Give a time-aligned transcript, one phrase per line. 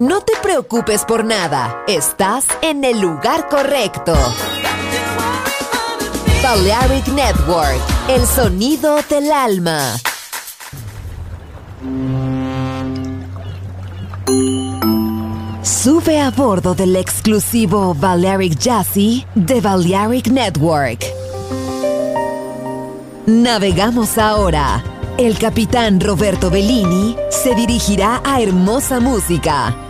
[0.00, 4.14] No te preocupes por nada, estás en el lugar correcto.
[6.42, 9.78] Balearic Network, el sonido del alma.
[15.62, 21.04] Sube a bordo del exclusivo Balearic Jazzy de Balearic Network.
[23.26, 24.82] Navegamos ahora.
[25.18, 29.89] El capitán Roberto Bellini se dirigirá a hermosa música.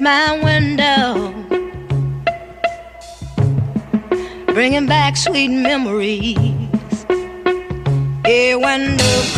[0.00, 1.32] my window,
[4.52, 6.36] bringing back sweet memories.
[8.26, 9.37] Yeah, window.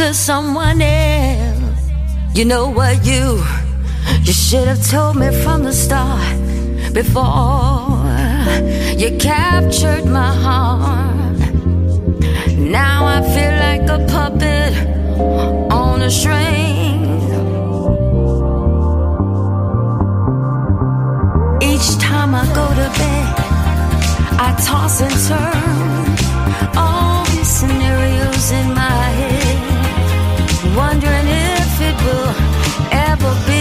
[0.00, 1.82] To someone else.
[2.32, 3.44] You know what you
[4.26, 6.38] you should have told me from the start
[6.94, 8.00] before
[9.00, 11.52] you captured my heart.
[12.56, 14.72] Now I feel like a puppet
[15.70, 17.02] on a string.
[21.70, 23.34] Each time I go to bed,
[24.46, 28.89] I toss and turn all these scenarios in my
[32.04, 32.34] will
[32.92, 33.59] ever be.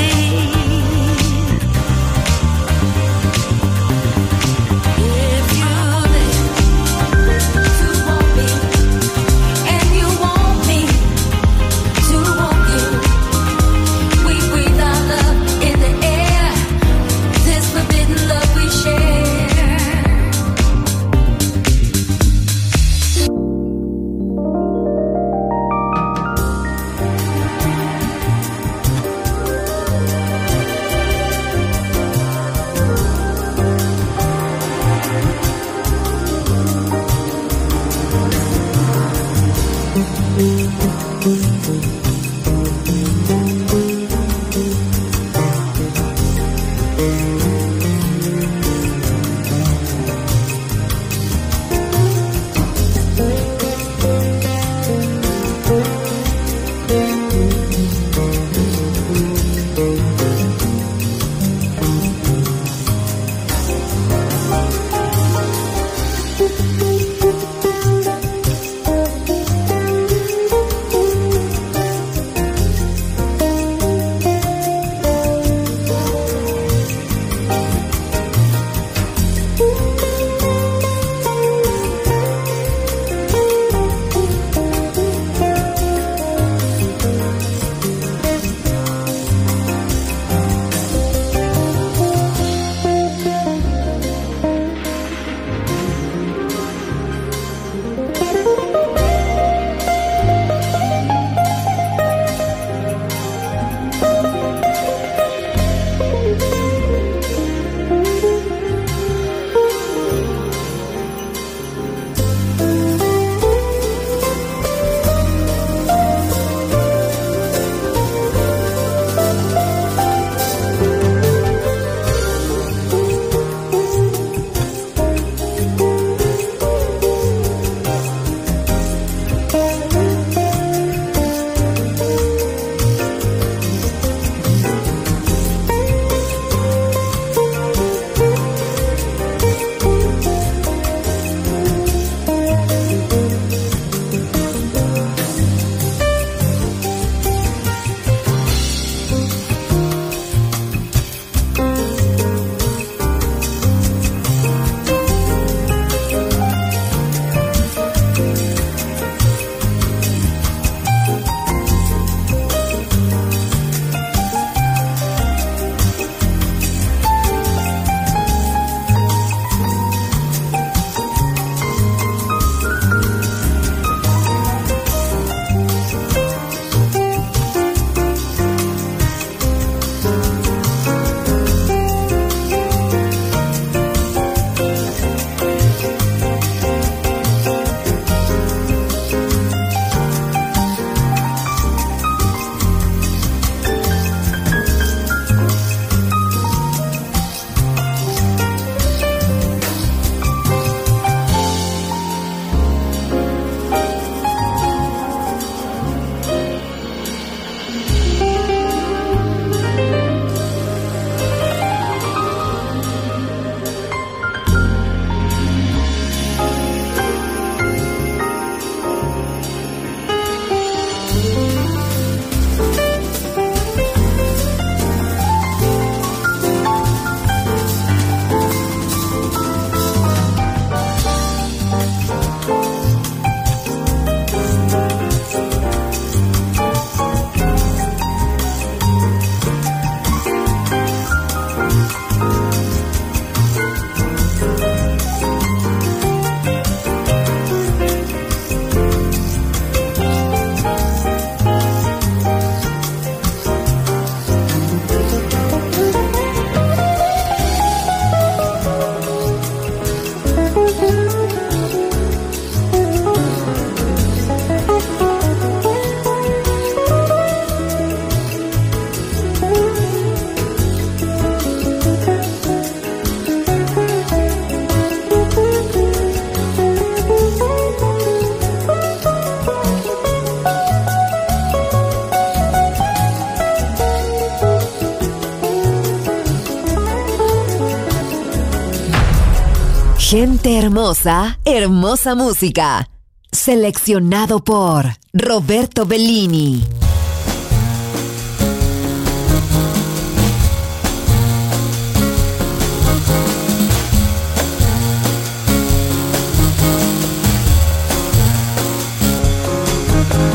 [290.09, 292.89] Gente hermosa, hermosa música.
[293.31, 296.63] Seleccionado por Roberto Bellini.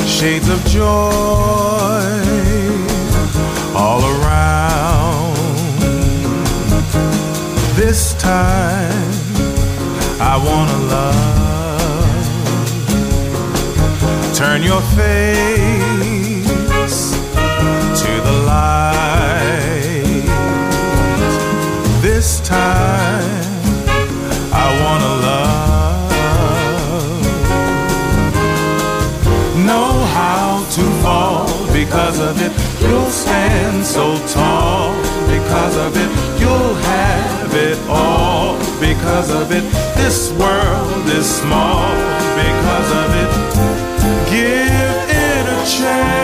[0.06, 0.84] Shades of joy
[3.74, 5.34] all around.
[7.74, 9.03] This time
[10.20, 11.14] I wanna love.
[14.34, 16.46] Turn your face
[18.00, 20.24] to the light.
[22.00, 23.24] This time
[24.52, 26.12] I wanna love.
[29.66, 32.52] Know how to fall because of it.
[32.80, 34.94] You'll stand so tall
[35.26, 36.10] because of it.
[36.40, 39.64] You'll have it all because of it.
[39.96, 41.88] This world is small
[42.36, 43.32] because of it.
[44.30, 46.23] Give it a chance.